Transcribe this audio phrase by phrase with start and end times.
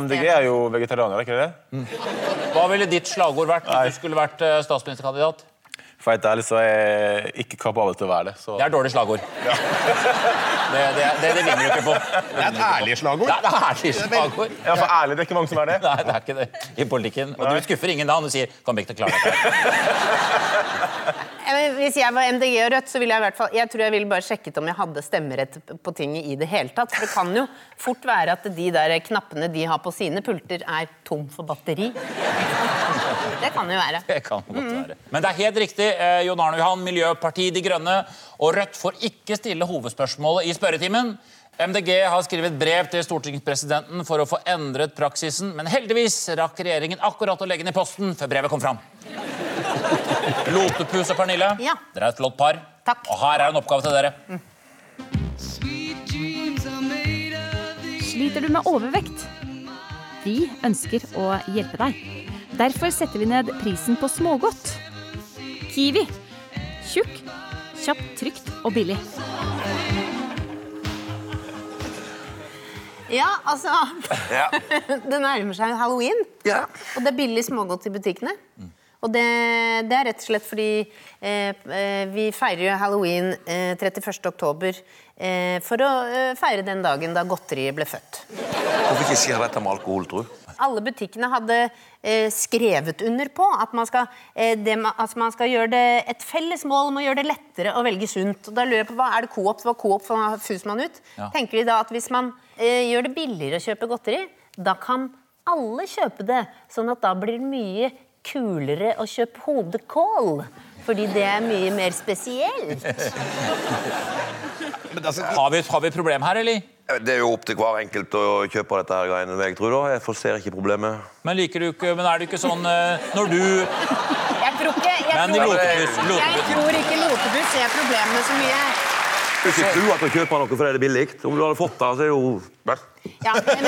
[0.00, 1.50] MDG er jo vegetarianer, er ikke det?
[2.54, 5.44] Hva ville ditt slagord vært hvis du skulle vært eh, statsministerkandidat?
[6.02, 8.34] For helt ærlig så er jeg ikke kapabel til å være det.
[8.42, 8.56] Så.
[8.58, 9.22] Det er dårlig slagord.
[10.72, 11.92] Det, det, det, det vinner du ikke på.
[12.32, 13.28] Det er et ærlig slagord.
[13.28, 14.54] Det er et ærlig slagord.
[14.64, 15.74] Ja, for ærlig, det er ikke mange som er det.
[15.84, 16.46] Nei, det er ikke det
[16.80, 17.34] i politikken.
[17.36, 21.12] Og du skuffer ingen da når du sier «Kom ikke til å klare dette'.
[21.76, 23.94] Hvis jeg var MDG og Rødt, så ville jeg i hvert fall Jeg tror jeg
[23.94, 26.92] ville bare sjekket om jeg hadde stemmerett på tinget i det hele tatt.
[26.94, 27.44] For det kan jo
[27.80, 31.90] fort være at de der knappene de har på sine pulter, er tom for batteri.
[33.42, 34.02] Det kan jo være.
[34.06, 34.98] Det kan godt være.
[35.10, 35.90] Men det er helt riktig.
[35.92, 38.00] Eh, Jon Arne Johan, Miljøpartiet De Grønne
[38.38, 41.16] og Rødt får ikke stille hovedspørsmålet i spørretimen.
[41.60, 47.02] MDG har skrevet brev til stortingspresidenten for å få endret praksisen, men heldigvis rakk regjeringen
[47.04, 48.80] akkurat å legge den i posten før brevet kom fram.
[50.52, 51.74] Lotepus og Pernille, Ja.
[51.94, 52.58] dere er et flott par.
[52.84, 53.06] Takk.
[53.10, 54.12] Og her er en oppgave til dere.
[58.02, 59.24] Sliter du med overvekt?
[60.24, 61.94] Vi ønsker å hjelpe deg.
[62.58, 64.74] Derfor setter vi ned prisen på smågodt.
[65.72, 66.04] Kiwi.
[66.92, 67.22] Tjukk,
[67.80, 68.98] kjapt, trygt og billig.
[73.12, 73.68] Ja, altså
[74.32, 74.46] Ja.
[75.10, 76.62] Det nærmer seg halloween, Ja.
[76.96, 78.32] og det er billig smågodt i butikkene.
[79.02, 79.22] Og det,
[79.90, 84.20] det er rett og slett fordi eh, eh, vi feirer jo halloween eh, 31.
[84.30, 88.20] oktober eh, for å eh, feire den dagen da godteriet ble født.
[88.30, 90.22] Hvorfor ikke skjer dette med alkohol, tro?
[90.62, 94.06] Alle butikkene hadde eh, skrevet under på at man skal,
[94.38, 95.82] eh, det, altså man skal gjøre det
[96.14, 98.52] et felles mål om å gjøre det lettere å velge sunt.
[98.52, 99.66] Og da lurer jeg på, hva Er det Coop?
[99.66, 101.02] Hva Coop fuser man ut.
[101.16, 101.32] Ja.
[101.34, 104.22] Tenker de da at hvis man eh, gjør det billigere å kjøpe godteri,
[104.54, 105.10] da kan
[105.50, 106.44] alle kjøpe det.
[106.70, 107.90] Sånn at da blir det mye
[108.26, 110.44] kulere å kjøpe hodekål.
[110.82, 112.82] Fordi det er mye mer spesielt.
[114.92, 116.62] Men altså, Har vi, har vi et problem her, eller?
[117.06, 119.82] Det er jo opp til hver enkelt å kjøpe dette her greiene, jeg tror da.
[119.94, 121.06] Jeg forser ikke problemet.
[121.24, 124.96] Men liker du ikke Men er det ikke sånn eh, når du Jeg tror ikke,
[125.06, 128.91] jeg tror, jeg tror ikke lotebuss ser problemene så mye.
[129.42, 131.06] Du skal ikke tro at du kjøper noe fordi det er billig.
[131.26, 132.40] Om du hadde fått det, så er det jo
[133.26, 133.64] Ja, men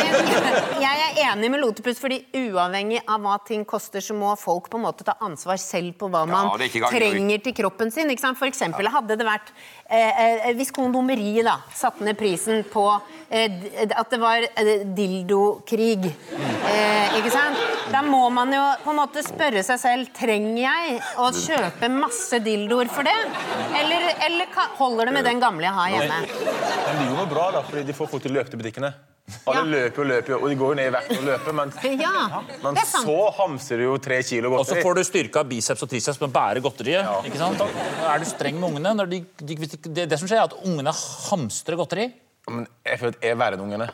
[0.79, 4.79] jeg er enig med Lotepus, fordi uavhengig av hva ting koster, så må folk på
[4.79, 8.07] en måte ta ansvar selv på hva man er gang- trenger til kroppen sin.
[8.15, 8.39] Ikke sant?
[8.39, 9.51] For eksempel hadde det vært
[9.91, 12.87] eh, eh, Hvis kondomeriet da satte ned prisen på
[13.35, 13.59] eh,
[13.91, 16.13] at det var eh, dildokrig,
[16.71, 17.59] eh, ikke sant?
[17.93, 22.39] Da må man jo på en måte spørre seg selv Trenger jeg å kjøpe masse
[22.45, 23.15] dildoer for det?
[23.81, 24.47] Eller, eller
[24.79, 26.21] holder det med den gamle jeg har hjemme?
[26.25, 28.93] Men det noe bra, da, fordi de får folk til å løpe til butikkene.
[29.49, 29.65] Alle Ja.
[29.65, 32.77] løper og løper, og de går jo ned i vekt og løper, men, Ja, men
[32.77, 34.61] så hamser du jo tre kilo godteri.
[34.61, 37.09] Og så får du styrka biceps og triceps med å bære godteriet.
[37.25, 37.61] ikke sant?
[38.05, 39.09] Er du streng med ungene?
[39.09, 39.57] De, de-
[39.89, 40.93] det, det som skjer, er at ungene
[41.31, 42.13] hamstrer godteri.
[42.51, 43.89] Men jeg føler at jeg er verre enn ungene.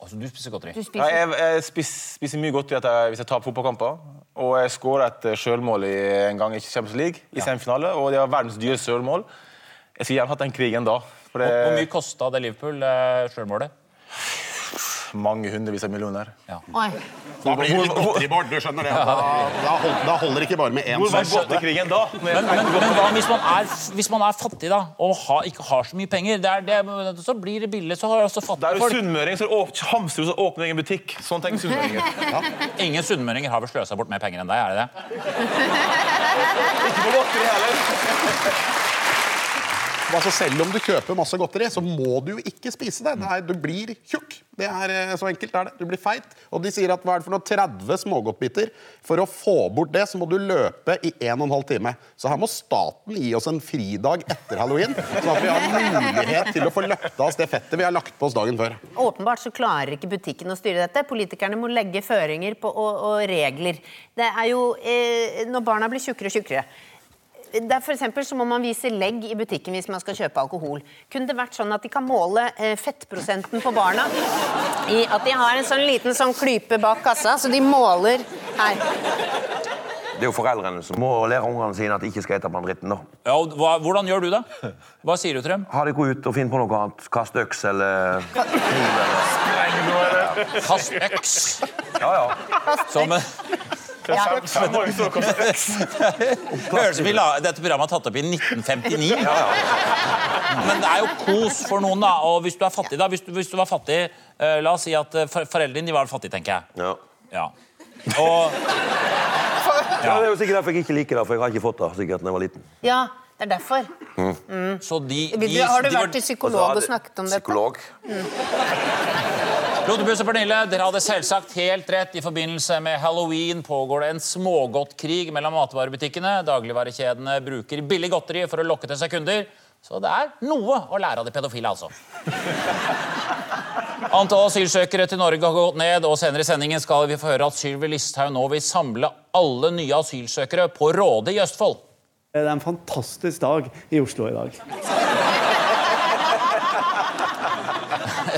[0.00, 0.72] Altså, du spiser godteri.
[0.72, 3.98] Du Ja, jeg jeg spiser, spiser mye godteri at jeg, hvis jeg på fotballkamper.
[4.40, 5.94] Og jeg skåra et eh, sjølmål i,
[6.30, 9.26] en gang i Champions League, i semifinale, og det var verdens dyreste sjølmål.
[9.98, 10.96] Jeg skulle gjerne hatt den krigen da.
[11.30, 13.76] For det Hvor mye kosta det Liverpool eh, sjølmålet?
[15.14, 16.30] Mange hundrevis av millioner.
[16.50, 16.88] Oi.
[17.44, 18.92] Da blir det litt godteribord, du skjønner det.
[18.92, 19.14] Da,
[19.64, 22.00] da, hold, da holder det ikke bare med én Hvor var godtekrigen da?
[22.20, 25.66] Men, men, men hva hvis man er, hvis man er fattig da, og ha, ikke
[25.70, 26.42] har så mye penger?
[26.44, 27.96] Det er, det, så blir det billig.
[28.00, 31.16] Så har også er fattige folk sunnmøring, som åp- hamstrer du så åpner egen butikk.
[31.24, 32.02] Sånn tenker sunnmøringer.
[32.86, 34.58] Ingen sunnmøringer har vel sløsa bort mer penger enn deg?
[34.60, 34.88] er det det?
[36.90, 38.89] Ikke på godteri heller.
[40.10, 43.14] Altså, selv om du kjøper masse godteri, så må du jo ikke spise det.
[43.20, 44.40] Nei, du blir tjukk.
[44.60, 45.74] Det er eh, Så enkelt er det.
[45.78, 46.26] Du blir feit.
[46.50, 48.72] Og de sier at hva er det for noe 30 smågodtbiter?
[49.06, 51.94] For å få bort det, så må du løpe i 1 12 time.
[52.18, 56.52] Så her må staten gi oss en fridag etter halloween, sånn at vi har mulighet
[56.56, 58.76] til å få løpt av oss det fettet vi har lagt på oss dagen før.
[59.06, 61.06] Åpenbart så klarer ikke butikken å styre dette.
[61.08, 63.80] Politikerne må legge føringer på, og, og regler.
[64.18, 66.66] Det er jo eh, når barna blir tjukkere og tjukkere.
[67.50, 70.42] Det er for eksempel så må man vise legg i butikken hvis man skal kjøpe
[70.42, 70.82] alkohol.
[71.10, 74.06] Kunne det vært sånn at de kan måle eh, fettprosenten på barna?
[74.90, 78.22] I at de har en sånn liten sånn klype bak kassa, så de måler
[78.58, 78.84] her.
[80.20, 82.60] Det er jo foreldrene som må lære ungene sine at de ikke skal ete på
[82.66, 82.92] dritten.
[82.92, 82.98] da.
[83.24, 84.42] Ja, og hva, hvordan gjør du det?
[85.08, 85.64] Hva sier du til dem?
[85.72, 87.06] Ha det gå ut og finn på noe annet.
[87.10, 89.40] Kast øks eller kniv eller
[90.68, 91.38] Kast øks.
[92.02, 92.26] Ja, ja.
[92.92, 93.16] Som
[94.14, 94.24] Ja.
[96.74, 97.06] Høres ut som
[97.44, 99.10] dette programmet er tatt opp i 1959.
[100.66, 102.12] Men det er jo kos for noen, da.
[102.26, 103.06] Og hvis du er fattig, da.
[103.12, 106.10] Hvis du, hvis du var fattig uh, La oss si at for, foreldrene dine var
[106.10, 106.62] fattige, tenker jeg.
[106.84, 106.92] ja.
[107.30, 107.46] Ja.
[108.18, 108.50] Og
[110.04, 111.78] Ja, Det er jo sikkert derfor jeg ikke liker det, for jeg har ikke fått
[111.82, 112.62] det sikkert da jeg var liten.
[112.82, 113.00] ja,
[113.40, 113.84] det er derfor.
[114.84, 117.40] så de, de Har du vært til psykolog og snakket om dette?
[117.40, 117.78] Psykolog.
[119.90, 122.12] Lotepus og Pernille, dere hadde selvsagt helt rett.
[122.14, 126.44] I forbindelse med halloween pågår det en smågodtkrig mellom matvarebutikkene.
[126.46, 129.48] Dagligvarekjedene bruker billig godteri for å lokke til seg kunder.
[129.82, 131.90] Så det er noe å lære av de pedofile, altså.
[134.14, 137.50] Antall asylsøkere til Norge har gått ned, og senere i sendingen skal vi få høre
[137.50, 141.80] at Sylvi Listhaug nå vil samle alle nye asylsøkere på Råde i Østfold.
[142.30, 144.54] Det er en fantastisk dag i Oslo i dag.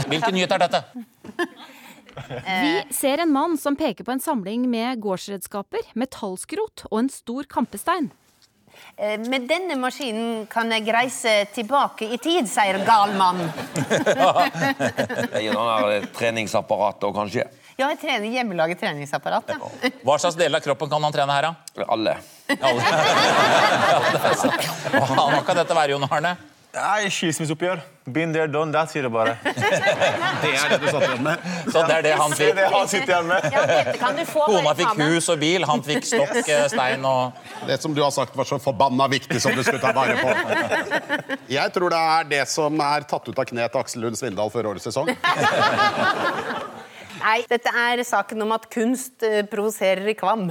[0.08, 0.86] Hvilken nyhet er dette?
[2.14, 7.48] Vi ser en mann som peker på en samling med gårdsredskaper, metallskrot og en stor
[7.50, 8.10] kampestein.
[8.96, 13.40] Eh, Med denne maskinen kan jeg reise tilbake i tid, sier gal mann.
[13.76, 17.46] Det er noen her treningsapparat og kanskje
[17.78, 19.54] Ja, jeg trener hjemmelaget treningsapparat.
[19.54, 19.90] Ja.
[20.04, 21.86] Hva slags deler av kroppen kan han trene her, da?
[21.88, 22.16] alle.
[22.52, 22.82] Alle.
[23.92, 24.66] Ja, det er sant.
[24.92, 26.34] Hva kan dette være, Jon Arne?
[26.72, 27.80] Nei, skilsmisseoppgjør.
[28.08, 29.34] Been there, done that, sier det bare.
[30.42, 31.42] Det er det du satt igjen med.
[31.68, 32.54] Så det er det han fikk.
[32.56, 33.44] det han sitter igjen med.
[33.52, 37.04] Ja, dette kan du få Kona fikk hus og bil, han fikk stokk, eh, stein
[37.06, 37.36] og
[37.68, 41.36] Det som du har sagt var så forbanna viktig som du skulle ta vare på.
[41.52, 44.50] Jeg tror det er det som er tatt ut av kneet til Aksel Lund Svindal
[44.54, 45.12] før årets sesong.
[47.22, 50.48] Nei, dette er saken om at kunst eh, provoserer i Kvam.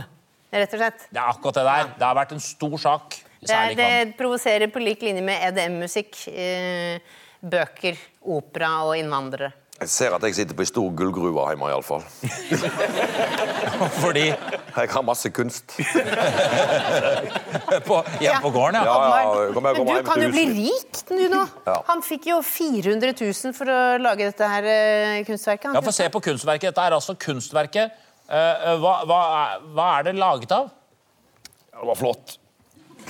[0.53, 1.09] Rett og slett.
[1.09, 1.91] Det er akkurat det der.
[1.97, 3.19] Det har vært en stor sak.
[3.41, 7.01] Det, er, det provoserer på lik linje med EDM-musikk, eh,
[7.41, 7.97] bøker,
[8.29, 9.49] opera og innvandrere.
[9.81, 12.03] Jeg ser at jeg sitter på ei stor gullgruve hjemme, iallfall.
[14.03, 15.73] Fordi Jeg har masse kunst.
[17.87, 18.83] på, Hjemme på gården, ja.
[18.85, 21.41] Ja, ja, kom her, Men du kan jo bli rik, du nå.
[21.65, 21.79] Ja.
[21.89, 25.73] Han fikk jo 400 000 for å lage dette her eh, kunstverket.
[25.73, 26.69] Ja, Få se på kunstverket.
[26.69, 27.97] Dette er altså kunstverket.
[28.29, 30.69] Eh, hva, hva, er, hva er det laget av?
[31.73, 32.37] Det var flott.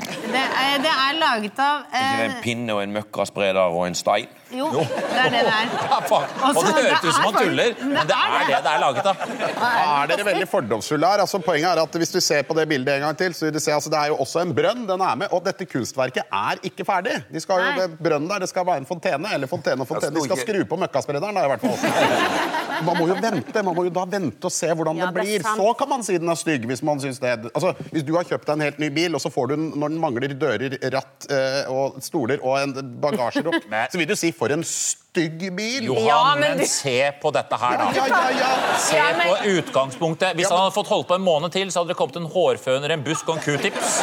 [0.01, 3.98] Det er, det er laget av Ikke eh, en pinne og en møkkaspreder og en
[3.98, 4.29] stein?
[4.55, 5.72] Jo, det er det det er.
[5.91, 6.00] Ja,
[6.41, 9.08] Altså, det høres ut som han er tuller, men det er det det er laget
[9.12, 9.22] av.
[9.22, 11.24] er dere veldig fordomsfulle her.
[11.24, 13.53] Altså, poenget er at Hvis du ser på det bildet en gang til, så vil
[13.55, 14.86] du se altså, det er jo også en brønn.
[14.89, 17.20] den er med, Og dette kunstverket er ikke ferdig.
[17.31, 19.31] De skal jo, brønnen der, det skal være en fontene.
[19.34, 20.15] Eller fontene og fontene.
[20.17, 21.36] De skal skru på møkkasprederen.
[21.36, 22.50] da, i hvert fall.
[22.88, 25.43] Man må jo vente man må jo da vente og se hvordan Ja, det blir.
[25.43, 26.65] Det Så kan man si den er stygg.
[26.65, 29.22] Hvis man synes det Altså, hvis du har kjøpt deg en helt ny bil, og
[29.22, 33.60] så får du den når den mangler dører, ratt eh, og stoler og en bagasjerom,
[33.70, 35.83] så vil du si 'for en stygg bil'.
[35.86, 37.91] Johan, Ja, men men du- se på dette her, da.
[37.93, 38.77] Ja, ja, ja.
[38.77, 40.33] Se Ja, men- på utgangspunktet.
[40.36, 42.89] Hvis han hadde fått holdt på en måned til, så hadde det kommet en hårføner,
[42.91, 44.01] en busk og en q-tips.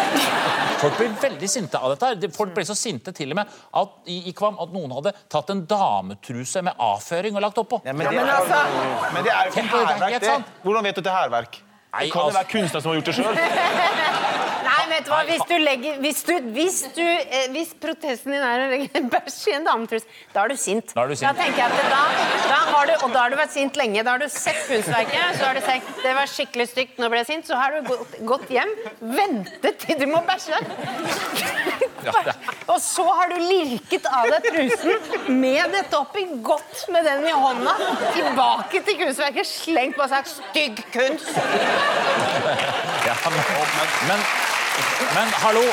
[0.78, 2.06] Folk blir veldig sinte av dette.
[2.06, 2.30] her.
[2.30, 5.50] Folk ble så sinte til og med at, i, i Kvam at noen hadde tatt
[5.50, 7.82] en dametruse med avføring og lagt oppå.
[7.84, 10.44] Ja, men, det men altså- men det er jo ikke det, det er hærverk, det.
[10.62, 11.58] Hvordan vet du at det er hærverk?
[11.94, 13.34] Nei, Det kan jo altså, være kunstner som har gjort det sjøl.
[14.68, 18.44] Nei, vet du hva, hvis du legger Hvis, du, hvis, du, eh, hvis protesten din
[18.44, 20.92] er å legge bæsj i en dametruse, da er du sint.
[20.94, 21.28] Da er du sint.
[21.28, 22.02] Da tenker jeg at da,
[22.50, 24.04] da har du, Og da har du vært sint lenge.
[24.04, 27.22] Da har du sett kunstverket, så har du tenkt det var skikkelig stygt, nå ble
[27.22, 27.48] jeg sint.
[27.48, 30.60] Så har du gått, gått hjem, ventet til du må bæsje.
[32.68, 37.34] Og så har du lirket av deg trusen med dette oppi, godt med den i
[37.34, 37.74] hånda,
[38.14, 41.34] tilbake til kunstverket, slengt på seg 'stygg kunst'.
[43.08, 43.42] ja, men,
[44.08, 44.24] men,
[45.14, 45.64] men hallo,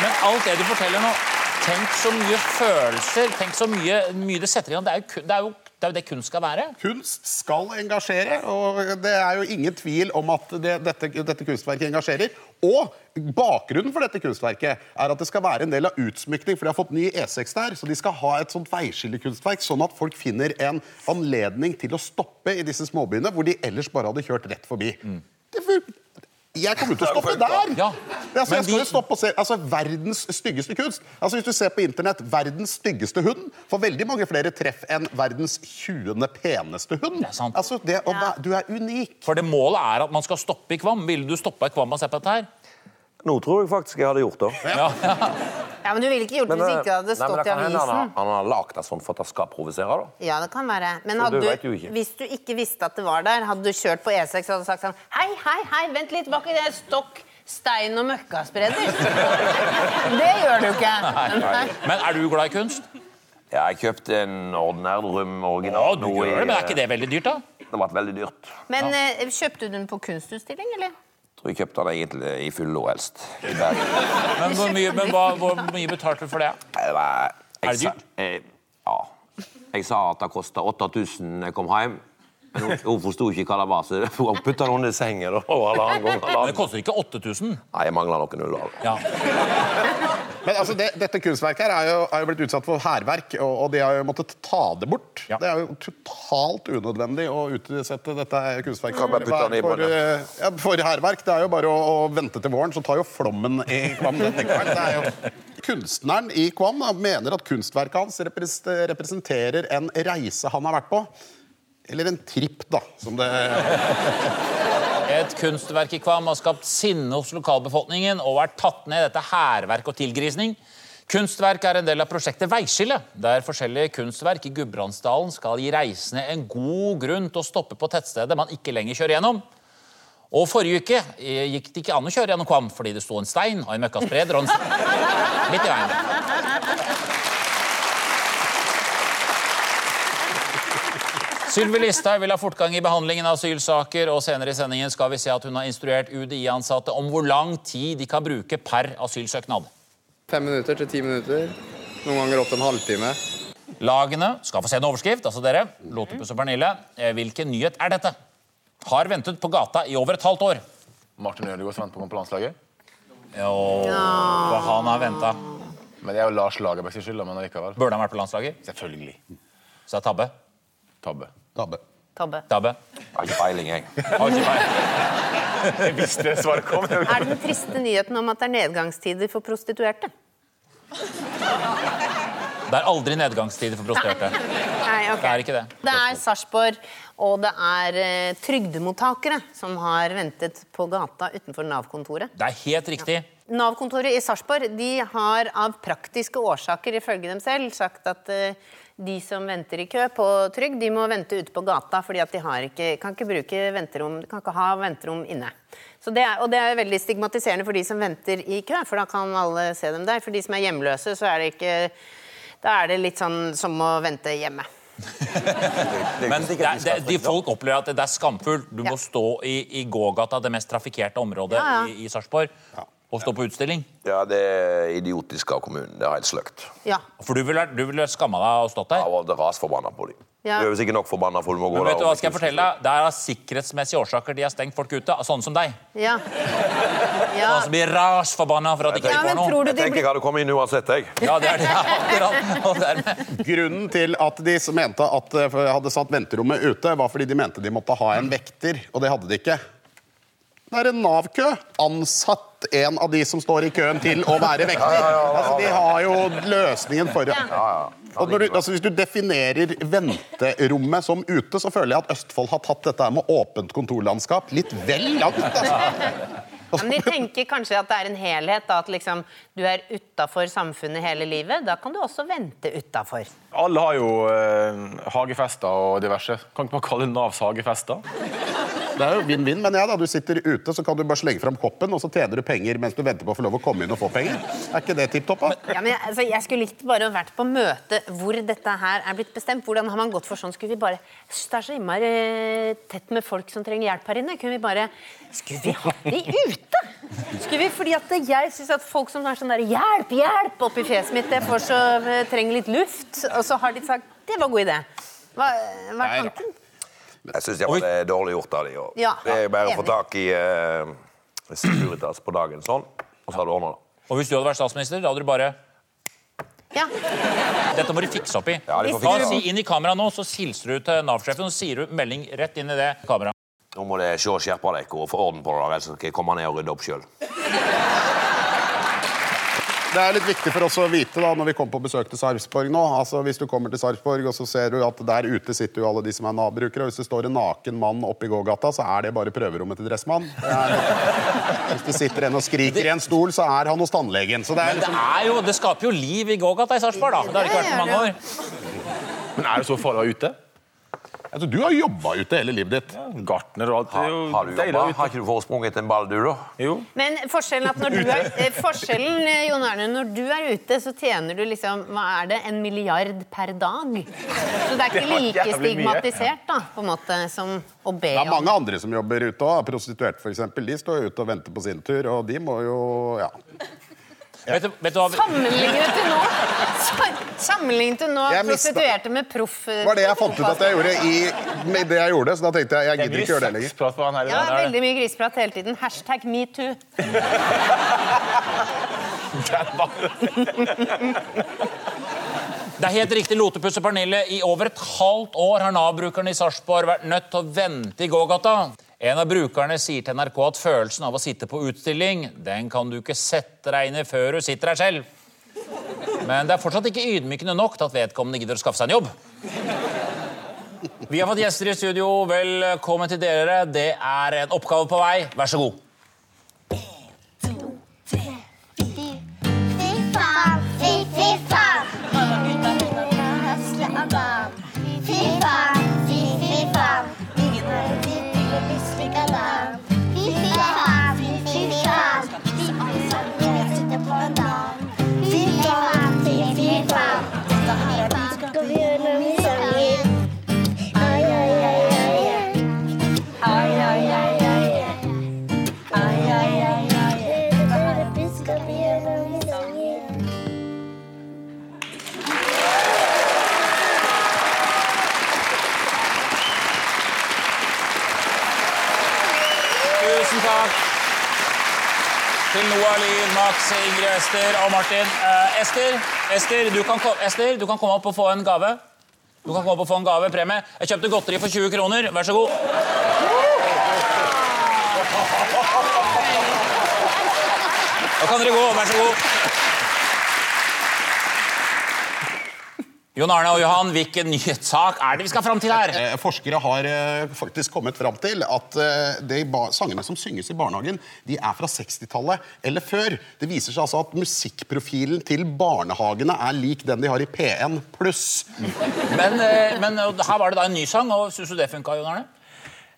[0.00, 1.12] men alt det du forteller nå
[1.60, 4.86] Tenk så mye følelser, tenk så mye, mye det setter i gang.
[4.86, 6.62] Det er jo det er jo det, er jo det kunst skal være.
[6.80, 11.90] Kunst skal engasjere, og det er jo ingen tvil om at det, dette, dette kunstverket
[11.90, 12.32] engasjerer.
[12.64, 12.96] Og
[13.36, 16.72] bakgrunnen for dette kunstverket er at det skal være en del av utsmykning, for de
[16.72, 20.16] har fått ny E6 der, så de skal ha et sånt veiskillekunstverk, sånn at folk
[20.18, 20.80] finner en
[21.12, 24.94] anledning til å stoppe i disse småbyene, hvor de ellers bare hadde kjørt rett forbi.
[25.52, 25.96] Det fun-
[26.58, 27.74] jeg kommer til å stoppe der!
[27.78, 27.90] Ja,
[28.30, 31.02] Altså, jeg skal jo stoppe og se, altså Verdens styggeste kunst.
[31.20, 35.06] Altså Hvis du ser på internett 'verdens styggeste hund', får veldig mange flere treff enn
[35.14, 36.26] 'verdens 20.
[36.42, 37.20] peneste hund'.
[37.20, 37.56] Det er sant.
[37.56, 38.32] Altså, det, og, ja.
[38.42, 39.18] Du er unik.
[39.22, 41.06] For det målet er at man skal stoppe i Kvam.
[41.06, 42.46] Ville du stoppa i Kvam og sett på dette her?
[43.26, 44.52] Nå tror jeg faktisk jeg hadde gjort det.
[44.64, 44.88] Ja,
[45.90, 45.94] ja.
[45.96, 47.50] Men du ville ikke gjort det hvis eh, ikke det hadde nei, stått det i
[47.50, 49.96] kan hende han har, han har lagd det sånn for at det skal provosere.
[50.02, 50.26] da.
[50.28, 50.92] Ja, det kan være.
[51.10, 54.04] Men hadde du du, hvis du ikke visste at det var der, hadde du kjørt
[54.06, 57.20] på E6 og hadde sagt sånn Hei, hei, hei, vent litt bak i det stokk,
[57.50, 58.98] stein og møkkaspreder.
[60.20, 60.96] det gjør du ikke.
[61.42, 61.66] Nei.
[61.90, 62.86] Men er du glad i kunst?
[63.50, 65.96] Ja, jeg kjøpte en ordinær drøm original.
[65.98, 65.98] original.
[65.98, 67.66] du gjør det, men er ikke det veldig dyrt, da?
[67.70, 68.50] Det ble veldig dyrt.
[68.70, 69.30] Men ja.
[69.34, 70.94] kjøpte du den på kunstutstilling, eller?
[71.40, 73.22] Tror jeg kjøpte den egentlig i Fullo helst.
[73.40, 73.94] I Bergen.
[74.42, 76.50] Men hvor mye, men hva, hvor mye betalte du for det?
[76.74, 77.32] Det var,
[77.62, 78.04] jeg Er det dyrt?
[78.20, 78.42] Jeg,
[78.90, 78.98] ja.
[79.72, 81.96] Jeg sa at det kosta 8000 da jeg kom hjem.
[82.52, 85.32] Men hun, hun forsto ikke hva det var, så hun putta den under senga.
[85.46, 86.04] og gang.
[86.04, 87.56] Men det koster ikke 8000?
[87.56, 88.72] Nei, jeg mangla noen nuller.
[88.84, 88.96] Ja.
[90.44, 93.52] Men altså, det, Dette kunstverket her er jo, er jo blitt utsatt for hærverk, og,
[93.64, 95.24] og de har jo måttet ta det bort.
[95.30, 95.38] Ja.
[95.42, 101.24] Det er jo totalt unødvendig å utsette dette kunstverket for, eh, ja, for hærverk.
[101.26, 104.20] Det er jo bare å, å vente til våren, så tar jo flommen i Kvam
[104.20, 104.40] den.
[104.40, 110.66] Det er jo Kunstneren i Kvam da, mener at kunstverket hans representerer en reise han
[110.66, 111.02] har vært på.
[111.90, 113.28] Eller en tripp, da, som det
[115.20, 119.90] Et kunstverk i Kvam har skapt sinne hos lokalbefolkningen og er tatt ned etter hærverk
[119.90, 120.54] og tilgrisning.
[121.10, 126.24] Kunstverk er en del av prosjektet Veiskille, der forskjellige kunstverk i Gudbrandsdalen skal gi reisende
[126.32, 129.42] en god grunn til å stoppe på tettstedet man ikke lenger kjører gjennom.
[130.30, 133.20] Og Forrige uke eh, gikk det ikke an å kjøre gjennom Kvam fordi det sto
[133.20, 134.54] en stein og en møkkaspreder og en
[135.50, 136.19] midt i veien.
[141.50, 145.18] Sylvi Listhaug vil ha fortgang i behandlingen av asylsaker, og senere i sendingen skal vi
[145.18, 149.66] se at hun har instruert UDI-ansatte om hvor lang tid de kan bruke per asylsøknad.
[150.30, 151.48] Fem minutter til ti minutter.
[152.04, 153.10] Noen ganger opp til en halvtime.
[153.82, 156.68] Lagene skal få se en overskrift, altså dere, Lotepus og Pernille.
[156.94, 158.12] Eh, Hvilken nyhet er dette?
[158.86, 160.62] Har ventet på gata i over et halvt år.
[161.20, 162.54] Martin Ødegaard som venter på meg på landslaget.
[163.34, 163.50] Jo,
[163.90, 165.34] hva han har venta.
[166.00, 167.74] Men det er jo Lars Lagerbäcks skyld, men allikevel.
[167.78, 168.62] Burde han vært på landslaget?
[168.70, 169.18] Selvfølgelig.
[169.84, 170.30] Så det er tabbe.
[171.04, 171.28] Tabbe.
[171.56, 171.80] Tabbe.
[172.14, 172.42] Tabbe.
[172.50, 172.74] Tabbe.
[173.14, 173.84] Har ikke peiling, jeg.
[174.06, 175.30] Har ikke peiling.
[175.80, 176.84] Jeg visste det svaret kom.
[176.88, 180.10] Er det den triste nyheten om at det er nedgangstider for prostituerte?
[182.70, 184.30] Det er aldri nedgangstider for prostituerte.
[184.30, 185.24] Nei, ok.
[185.24, 185.64] Det er ikke det.
[185.82, 186.78] Det er Sarpsborg,
[187.26, 192.32] og det er eh, trygdemottakere som har ventet på gata utenfor Nav-kontoret.
[192.38, 193.18] Det er helt riktig.
[193.50, 194.70] Nav-kontoret i Sarpsborg
[195.12, 198.54] har av praktiske årsaker ifølge dem selv sagt at eh,
[199.00, 202.32] de som venter i kø på trygd, de må vente ute på gata, fordi at
[202.34, 205.48] de har ikke, kan ikke bruke venterom, kan ikke ha venterom inne.
[206.04, 209.00] Så det er, og det er veldig stigmatiserende for de som venter i kø, for
[209.00, 210.20] da kan alle se dem der.
[210.24, 211.74] For de som er hjemløse, så er det ikke
[212.60, 214.66] Da er det litt sånn som å vente hjemme.
[216.28, 218.66] Men det, det, de folk opplever at det er skamfullt.
[218.68, 218.90] Du Ja.
[218.92, 221.86] må stå i, i gågata, det mest trafikkerte området Ja, ja.
[221.88, 222.52] i, i Sarpsborg,
[223.10, 223.84] og stå på utstilling.
[224.06, 225.96] Ja, det er idiotisk av kommunen.
[225.98, 226.66] Det er helt sløkt.
[226.86, 227.00] Ja.
[227.26, 229.30] For du ville, du ville skamma deg og stått Jeg der.
[229.34, 230.26] var rasforbanna på dem.
[230.40, 230.62] Ja.
[230.64, 232.32] Du er sikkert nok forbanna for du må gå Men vet du hva skal jeg
[232.38, 232.78] fortelle deg?
[232.80, 235.16] Det er av sikkerhetsmessige årsaker de har stengt folk ute.
[235.26, 235.74] Sånne som deg.
[236.00, 236.14] Ja.
[237.36, 237.50] ja.
[237.50, 239.66] Sånne som blir rasforbanna for at de ikke ja får noe.
[239.68, 241.10] Jeg tenker ikke jeg hadde kommet inn uansett, jeg.
[241.28, 241.74] Ja, det er det.
[242.70, 243.20] Akkurat.
[243.50, 247.36] Grunnen til at de som mente at eh, hadde satt venterommet ute, var fordi de
[247.42, 249.58] mente de måtte ha en vekter, og det hadde de ikke.
[250.70, 251.48] Det er en Nav-kø.
[251.82, 255.08] Ansatt en av de som står i køen til å være vekter.
[255.40, 256.14] Altså, de har jo
[256.52, 257.34] løsningen for det.
[258.18, 262.50] Og når du, altså, hvis du definerer venterommet som ute, så føler jeg at Østfold
[262.52, 265.40] har tatt dette med åpent kontorlandskap litt vel langt.
[265.42, 266.84] Altså.
[266.84, 269.24] Men de tenker kanskje at det er en helhet, da, at liksom,
[269.58, 271.64] du er utafor samfunnet hele livet.
[271.66, 273.26] Da kan du også vente utafor.
[273.58, 274.84] Alle har jo eh,
[275.16, 276.38] hagefester og diverse.
[276.54, 278.06] Kan ikke man kalle det Navs hagefester?
[279.00, 281.40] Det er jo vinn-vinn, men ja, da du sitter ute, så kan du bare slenge
[281.40, 283.60] fram koppen, og så tjener du penger mens du venter på å få lov å
[283.64, 284.36] komme inn og få penger.
[284.68, 285.46] Er ikke det tipp topp?
[285.46, 285.72] da?
[285.72, 289.16] Ja, men jeg, altså, jeg skulle likt bare vært på møte hvor dette her er
[289.16, 289.64] blitt bestemt.
[289.64, 290.52] Hvordan har man gått for sånn?
[290.52, 294.20] Skulle vi bare Det er så innmari eh, tett med folk som trenger hjelp her
[294.20, 294.36] inne.
[294.36, 294.88] Kunne vi bare
[295.32, 296.84] Skulle vi hatt de ute?
[297.40, 300.60] Skulle vi, fordi at jeg syns at folk som er sånn der Hjelp, hjelp!
[300.68, 303.24] oppi fjeset mitt, jeg får så eh, trenger litt luft.
[303.32, 304.82] Og så har de sagt Det var god idé.
[305.38, 305.54] Hva,
[305.96, 306.58] hva er tanken?
[307.28, 308.76] Jeg syns det er dårlig gjort av de.
[308.80, 310.92] og Ja, Det er bare å få tak i uh,
[311.52, 313.98] Securitas på dagen sånn, og så har du ordna det.
[314.10, 315.50] Og hvis du hadde vært statsminister, da hadde du bare
[316.74, 316.86] Ja.
[317.76, 318.56] Dette må de fikse opp i.
[318.66, 319.28] Ja, de fikse det.
[319.30, 322.56] si inn i kameraet nå, så hilser du til Nav-sjefen og sier du melding rett
[322.62, 323.36] inn i det kameraet.
[323.76, 326.14] Nå må det se og skjerpe dere og få orden på det, ellers skal jeg
[326.16, 327.04] komme ned og rydde opp sjøl.
[329.90, 332.18] Det er litt viktig for oss å vite da, når vi kommer på besøk til
[332.20, 332.82] Sarpsborg nå.
[333.00, 335.88] Altså, hvis du kommer til Sarpsborg og så ser du at der ute sitter jo
[335.88, 336.86] alle de som er Nav-brukere.
[336.86, 339.80] og Hvis det står en naken mann oppe i gågata, så er det bare prøverommet
[339.80, 340.28] til Dressmann.
[340.38, 344.46] Det hvis det sitter en og skriker i en stol, så er han hos tannlegen.
[344.46, 346.84] Så det er Men det, liksom, er jo, det skaper jo liv i gågata i
[346.86, 347.24] Sarpsborg, da.
[347.26, 349.34] Det har det ikke vært på mange år.
[349.40, 350.32] Men er det så farlig å være ute?
[351.32, 352.94] Altså, du har jobba ute hele livet ditt.
[353.26, 353.94] Gartner og alt.
[353.94, 354.84] Ha, Har, du jobba?
[354.98, 356.34] Har ikke du foresprunget en ball, du, da?
[356.62, 356.76] Jo.
[356.98, 360.80] Men forskjellen, at når du er, eh, forskjellen eh, Jon Arne, når du er ute,
[360.84, 363.98] så tjener du liksom hva er det, en milliard per dag.
[364.00, 368.22] Så det er ikke Det like stigmatisert da, på en måte, som å be om
[368.22, 369.60] Det er mange andre som jobber ute òg.
[369.70, 370.42] Prostituerte, f.eks.
[370.70, 372.80] De står ute og venter på sin tur, og de må jo
[373.20, 373.28] Ja.
[374.46, 376.18] Vet, du, vet du hva Sammenlignet du nå
[376.80, 377.08] Sa-
[377.50, 379.58] Sammenlignet du nå Jeg prostituerte med proff...
[379.68, 381.12] Det var det jeg fant ut at jeg gjorde i,
[381.72, 383.68] med det jeg gjorde, så da tenkte jeg jeg er gidder ikke gjøre det lenger.
[383.72, 384.58] sexprat på han her i Ja, dag.
[384.64, 385.78] veldig mye griseprat hele tiden.
[385.80, 386.72] Hashtag metoo.
[392.80, 394.22] Det er helt riktig, lotepusse, Pernille.
[394.32, 398.08] I over et halvt år har Nav-brukerne i Sarpsborg vært nødt til å vente i
[398.12, 398.54] gågata.
[399.00, 402.90] En av brukerne sier til NRK at følelsen av å sitte på utstilling, den kan
[402.92, 405.06] du ikke sette deg inn i før du sitter her selv.
[406.28, 408.98] Men det er fortsatt ikke ydmykende nok til at vedkommende gidder å skaffe seg en
[408.98, 409.08] jobb.
[411.08, 412.10] Vi har fått gjester i studio.
[412.28, 413.62] Velkommen til dere.
[413.72, 415.22] Det er en oppgave på vei.
[415.32, 415.80] Vær så god.
[464.30, 465.06] Ester og Martin.
[465.26, 465.96] Eh, Ester,
[466.36, 468.68] Ester, du kan, Ester, du kan komme opp og få en gave.
[469.42, 470.62] Du kan komme opp og få en gave, premie.
[470.78, 472.10] Jeg kjøpte godteri for 20 kroner.
[472.14, 472.48] Vær så god.
[478.20, 478.64] Da kan dere gå.
[478.78, 479.29] Vær så god.
[483.20, 485.90] Jon Arne og Johan, hvilken nyhetssak er det vi skal fram til her?
[485.92, 490.48] Eh, Forskere har eh, faktisk kommet fram til at eh, de ba sangene som synges
[490.48, 490.96] i barnehagen,
[491.28, 493.18] de er fra 60-tallet eller før.
[493.42, 497.76] Det viser seg altså at musikkprofilen til barnehagene er lik den de har i P1
[497.98, 498.24] pluss.
[498.56, 502.00] Men, eh, men her var det da en ny sang, og syns du det funka,
[502.00, 502.28] Jon Arne?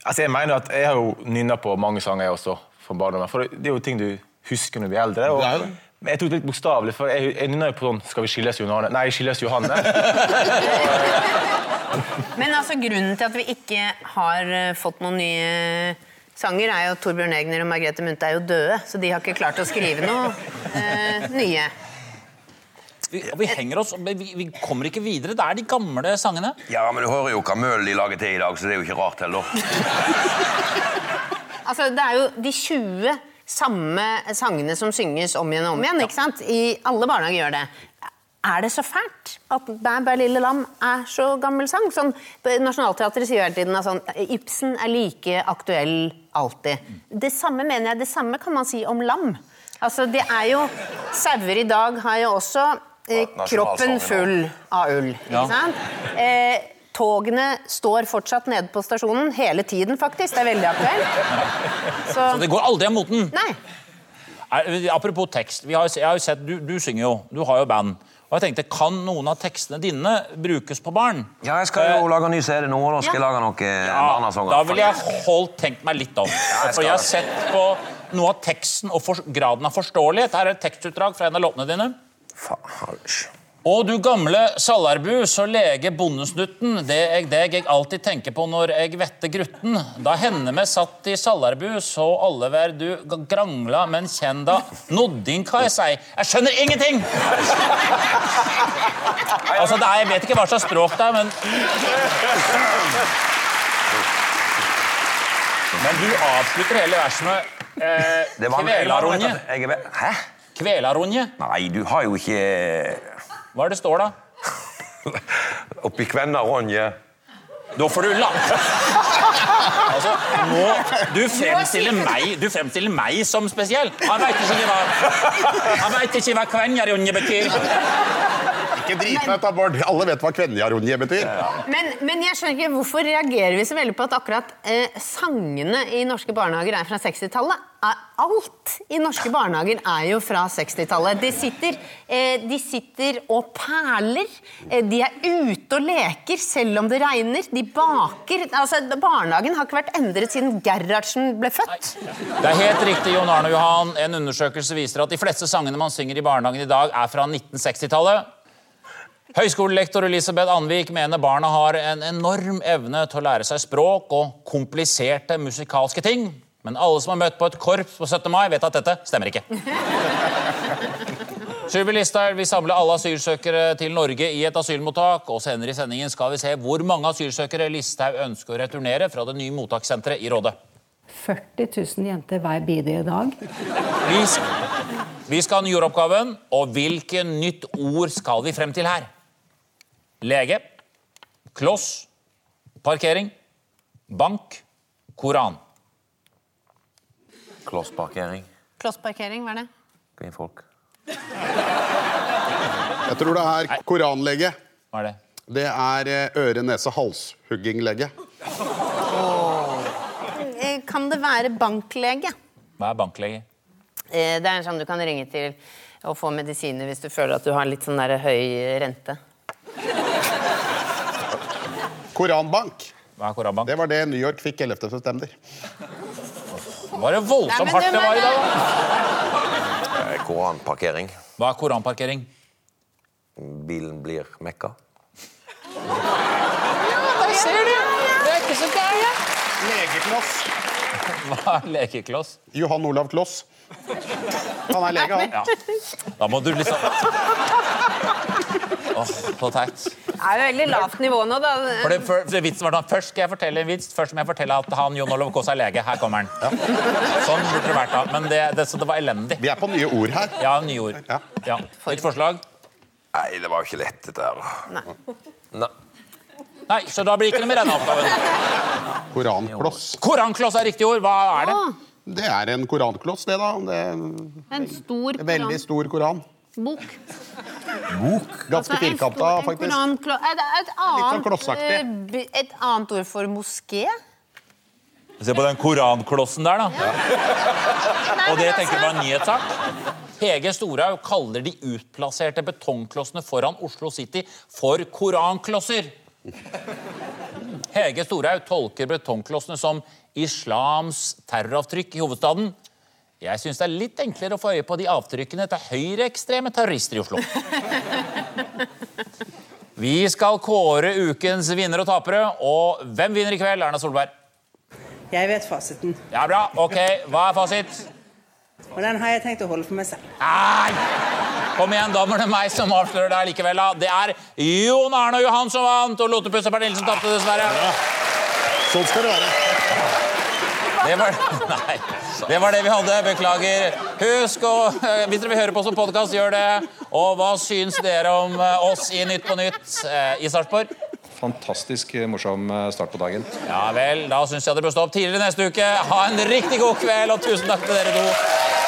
[0.05, 3.31] Altså, jeg mener at jeg har jo nynna på mange sanger jeg også fra barndommen.
[3.33, 4.13] For det er jo ting du
[4.53, 5.33] husker når du blir eldre.
[5.35, 5.82] Og, Det er jo det.
[6.03, 8.31] Men jeg tok det litt bokstavelig, for jeg, jeg nynna jo på sånn Skal vi
[8.33, 8.89] skilles, Johanne?
[8.91, 9.71] Nei, skilles, Johanne.
[12.41, 13.85] Men altså, grunnen til at vi ikke
[14.17, 15.95] har eh, fått noen nye
[16.35, 19.23] sanger, er jo at Torbjørn Egner og Margrethe Munthe er jo døde, så de har
[19.23, 20.33] ikke klart å skrive noe
[20.75, 21.69] eh, nye.
[23.13, 25.37] Vi, vi henger oss, vi, vi kommer ikke videre.
[25.37, 26.55] Det er de gamle sangene.
[26.73, 28.81] Ja, men du hører jo hva møl de lager til i dag, så det er
[28.81, 29.45] jo ikke rart heller.
[31.63, 33.21] Altså, det er jo de 20
[33.53, 36.43] samme sangene som synges om igjen og om igjen, ikke sant?
[36.43, 37.65] I alle barnehager gjør det.
[38.43, 41.85] er det så fælt at Bæ, bæ, lille lam er så gammel sang?
[41.95, 42.11] Sånn,
[42.43, 44.01] Nationaltheatret sier hele tiden at sånn,
[44.35, 46.83] Ibsen er like aktuell alltid.
[47.09, 49.37] Det samme mener jeg, det samme kan man si om lam.
[49.83, 50.67] Altså, det er jo
[51.13, 52.67] Sauer i dag har jo også
[53.11, 54.37] eh, kroppen full
[54.75, 55.11] av ull.
[55.15, 55.81] Ikke sant?
[56.19, 60.35] Eh, togene står fortsatt nede på stasjonen hele tiden, faktisk.
[60.37, 61.21] Det er veldig aktuelt.
[62.15, 63.29] Så, Så det går aldri av moten.
[63.35, 63.51] Nei.
[64.53, 65.65] Nei, Apropos tekst.
[65.65, 67.97] Vi har, jeg har jo sett, du, du synger jo, du har jo band.
[68.33, 71.25] Og jeg tenkte, Kan noen av tekstene dine brukes på barn?
[71.45, 73.65] Ja, jeg skal jo lage en ny serie nå, og da skal jeg lage noen
[73.67, 74.55] eh, Ja, barnesanger.
[74.55, 76.33] da ville jeg holdt tenkt meg litt om.
[76.65, 77.67] jeg For jeg har sett på
[78.17, 80.33] noe av teksten og for, graden av forståelighet.
[80.37, 81.93] Her er et tekstutdrag fra en av låtene dine.
[83.63, 88.73] Å, du gamle salarbu, så lege bondesnutten, det er deg jeg alltid tenker på når
[88.75, 89.77] jeg vetter grutten.
[90.03, 92.89] Da henne me satt i salarbu, så alle vær du
[93.31, 94.57] grangla, men kjenn da
[94.91, 96.03] nodding, hva jeg sier.
[96.19, 96.99] Jeg skjønner ingenting!
[99.53, 101.31] Altså, det er, Jeg vet ikke hva slags språk det er, men
[105.83, 107.39] Men du avslutter hele verset med
[107.83, 108.35] eh,
[109.71, 110.13] ve- Hæ?
[110.59, 111.23] Kvelaronje.
[111.41, 112.37] Nei, du har jo ikke
[113.53, 114.11] Hva er det står, da?
[115.87, 116.93] Oppi Kvenna, Ronje.
[117.73, 118.51] Da får du langt
[119.93, 120.11] Altså,
[120.51, 120.65] nå,
[121.15, 123.89] du fremstiller meg Du fremstiller meg som spesiell.
[124.05, 124.77] Han veit ikke hva
[125.81, 127.57] Han vet ikke hva kvenjaronje betyr.
[128.93, 129.81] Ikke drit meg ut av Bård.
[129.89, 131.27] Alle vet hva kvenjaronje betyr.
[131.73, 135.85] Men, men jeg skjønner ikke hvorfor reagerer vi så veldig på at akkurat eh, sangene
[135.99, 137.69] i norske barnehager er fra 60-tallet.
[137.83, 141.19] Er- Alt i norske barnehager er jo fra 60-tallet.
[141.19, 141.75] De, sitter,
[142.07, 144.29] eh, de sitter og perler.
[144.69, 147.49] Eh, de er ute og leker selv om det regner.
[147.51, 148.45] De baker.
[148.55, 151.97] Altså, barnehagen har ikke vært endret siden Gerhardsen ble født.
[152.05, 153.91] Det er helt riktig, Jon Arne Johan.
[154.05, 157.27] En undersøkelse viser at de fleste sangene man synger i barnehagen i dag, er fra
[157.27, 158.31] 1960-tallet.
[159.33, 164.43] Høyskolelektor Elisabeth Anvik mener barna har en enorm evne til å lære seg språk og
[164.45, 166.27] kompliserte musikalske ting.
[166.67, 168.29] Men alle som har møtt på et korps på 17.
[168.29, 169.41] mai, vet at dette stemmer ikke.
[171.73, 175.31] Sylvi Listhaug vil samle alle asylsøkere til Norge i et asylmottak.
[175.33, 179.25] og Senere i sendingen skal vi se hvor mange asylsøkere Listhaug ønsker å returnere fra
[179.31, 180.53] det nye mottakssenteret i Råde.
[181.25, 183.33] 40 000 jenter hver bidige dag.
[183.41, 184.21] Vi,
[185.33, 189.09] vi skal ha nyoppgaven, og hvilket nytt ord skal vi frem til her?
[190.23, 190.59] Lege,
[191.53, 192.07] kloss,
[192.83, 193.31] parkering,
[194.07, 194.63] bank,
[195.19, 195.57] koran.
[197.67, 198.45] Klossparkering.
[198.83, 199.67] Klossparkering, hva er det?
[200.19, 200.63] Kvinnfolk.
[203.03, 204.51] Jeg tror det er koranlege.
[204.93, 205.15] Hva er det?
[205.53, 208.07] Det er eh, øre-nese-halshugginglege.
[210.63, 212.31] Eh, Kan det være banklege?
[212.79, 213.43] Hva er banklege?
[214.11, 215.55] Eh, Det er en sånn du kan ringe til
[216.07, 219.15] og få medisiner hvis du føler at du har litt sånn der høy rente.
[222.23, 222.85] Koranbank.
[223.19, 223.67] Hva er koranbank?
[223.67, 224.91] Det var det New York fikk 11.
[224.93, 225.29] september.
[227.03, 228.37] Var det voldsomt Nei, men hardt du, det var i dag?
[228.47, 230.13] da?
[230.15, 231.09] Eh, Koranparkering.
[231.41, 232.23] Hva er koranparkering?
[233.67, 234.71] Bilen blir mekka.
[235.73, 237.75] Der ser du!
[238.23, 239.19] Det er ikke så gærent.
[239.73, 240.33] Legekloss.
[241.33, 242.31] Hva er lekekloss?
[242.55, 243.41] Johan Olav Kloss.
[244.69, 245.31] Han er lege, han.
[245.33, 245.43] Ja.
[246.21, 246.79] Da må du liksom
[248.93, 249.85] Åh, så teit.
[250.07, 251.53] Det er jo veldig lavt nivå nå, da.
[251.83, 254.23] For det, for, for vitsen var sånn, Først skal jeg fortelle en vits, først må
[254.23, 255.83] jeg fortelle at han Jon Olav Kaas er lege.
[255.87, 256.57] Her kommer han.
[257.27, 258.03] Sånn burde det vært da.
[258.13, 259.39] Men det, det, så det var elendig.
[259.43, 260.35] Vi er på nye ord her.
[260.45, 261.01] Ja, nye ord.
[261.09, 261.59] Ja.
[261.89, 262.43] Nytt forslag?
[263.13, 264.37] Nei, det var jo ikke lett, dette her.
[265.57, 265.71] Nei.
[266.69, 269.09] Nei, så da blir det ikke noe mer denne oppgaven.
[269.13, 269.89] Korankloss.
[270.01, 271.03] Korankloss er riktig ord.
[271.05, 271.57] Hva er det?
[272.19, 273.51] Det er en korankloss, det, da.
[273.67, 273.81] Det
[274.57, 275.27] En stor koran.
[275.29, 276.23] veldig stor koran.
[276.55, 276.81] Koranbok.
[278.51, 279.63] Ganske Altså, en firkanta, faktisk.
[279.63, 279.73] en
[280.15, 283.87] Er det et Litt sånn annet, b- et annet ord for moské?
[285.23, 286.67] Se på den koranklossen der, da.
[288.31, 289.41] Og det tenker jeg var en nyhetssak?
[290.23, 295.91] Hege Storhaug kaller de utplasserte betongklossene foran Oslo City for koranklosser.
[297.75, 299.81] Hege Storhaug tolker betongklossene som
[300.15, 302.53] islams terroravtrykk i hovedstaden.
[303.23, 306.99] Jeg syns det er litt enklere å få øye på de avtrykkene til høyreekstreme terrorister
[306.99, 307.21] i Oslo.
[309.83, 313.63] Vi skal kåre ukens vinnere og tapere, og hvem vinner i kveld?
[313.63, 314.11] Erna Solberg.
[315.13, 316.47] Jeg vet fasiten, Ja, bra.
[316.59, 316.77] Ok,
[317.13, 317.83] hva er fasit?
[318.73, 320.03] og den har jeg tenkt å holde for meg selv.
[320.21, 320.73] Nei!
[321.59, 323.57] Kom igjen, da blir det meg som avslører deg likevel.
[323.59, 323.75] da.
[323.77, 327.47] Det er Jon Arne og Johan som vant, og Lotepus og Pernille som tapte, dessverre.
[327.59, 327.73] Ja.
[328.73, 329.29] Sånn skal det være.
[330.87, 331.15] Det var,
[331.49, 331.77] nei,
[332.29, 332.95] det var det vi hadde.
[333.07, 333.77] Beklager.
[334.01, 336.47] Husk å eh, Hvis dere vil høre på som podkast, gjør det.
[336.91, 340.73] Og hva syns dere om eh, oss i Nytt på Nytt eh, i Sarpsborg?
[341.23, 343.23] Fantastisk morsom start på dagen.
[343.47, 345.69] Ja vel, da syns jeg dere bør stå opp tidligere neste uke.
[345.93, 348.62] Ha en riktig god kveld, og tusen takk til dere to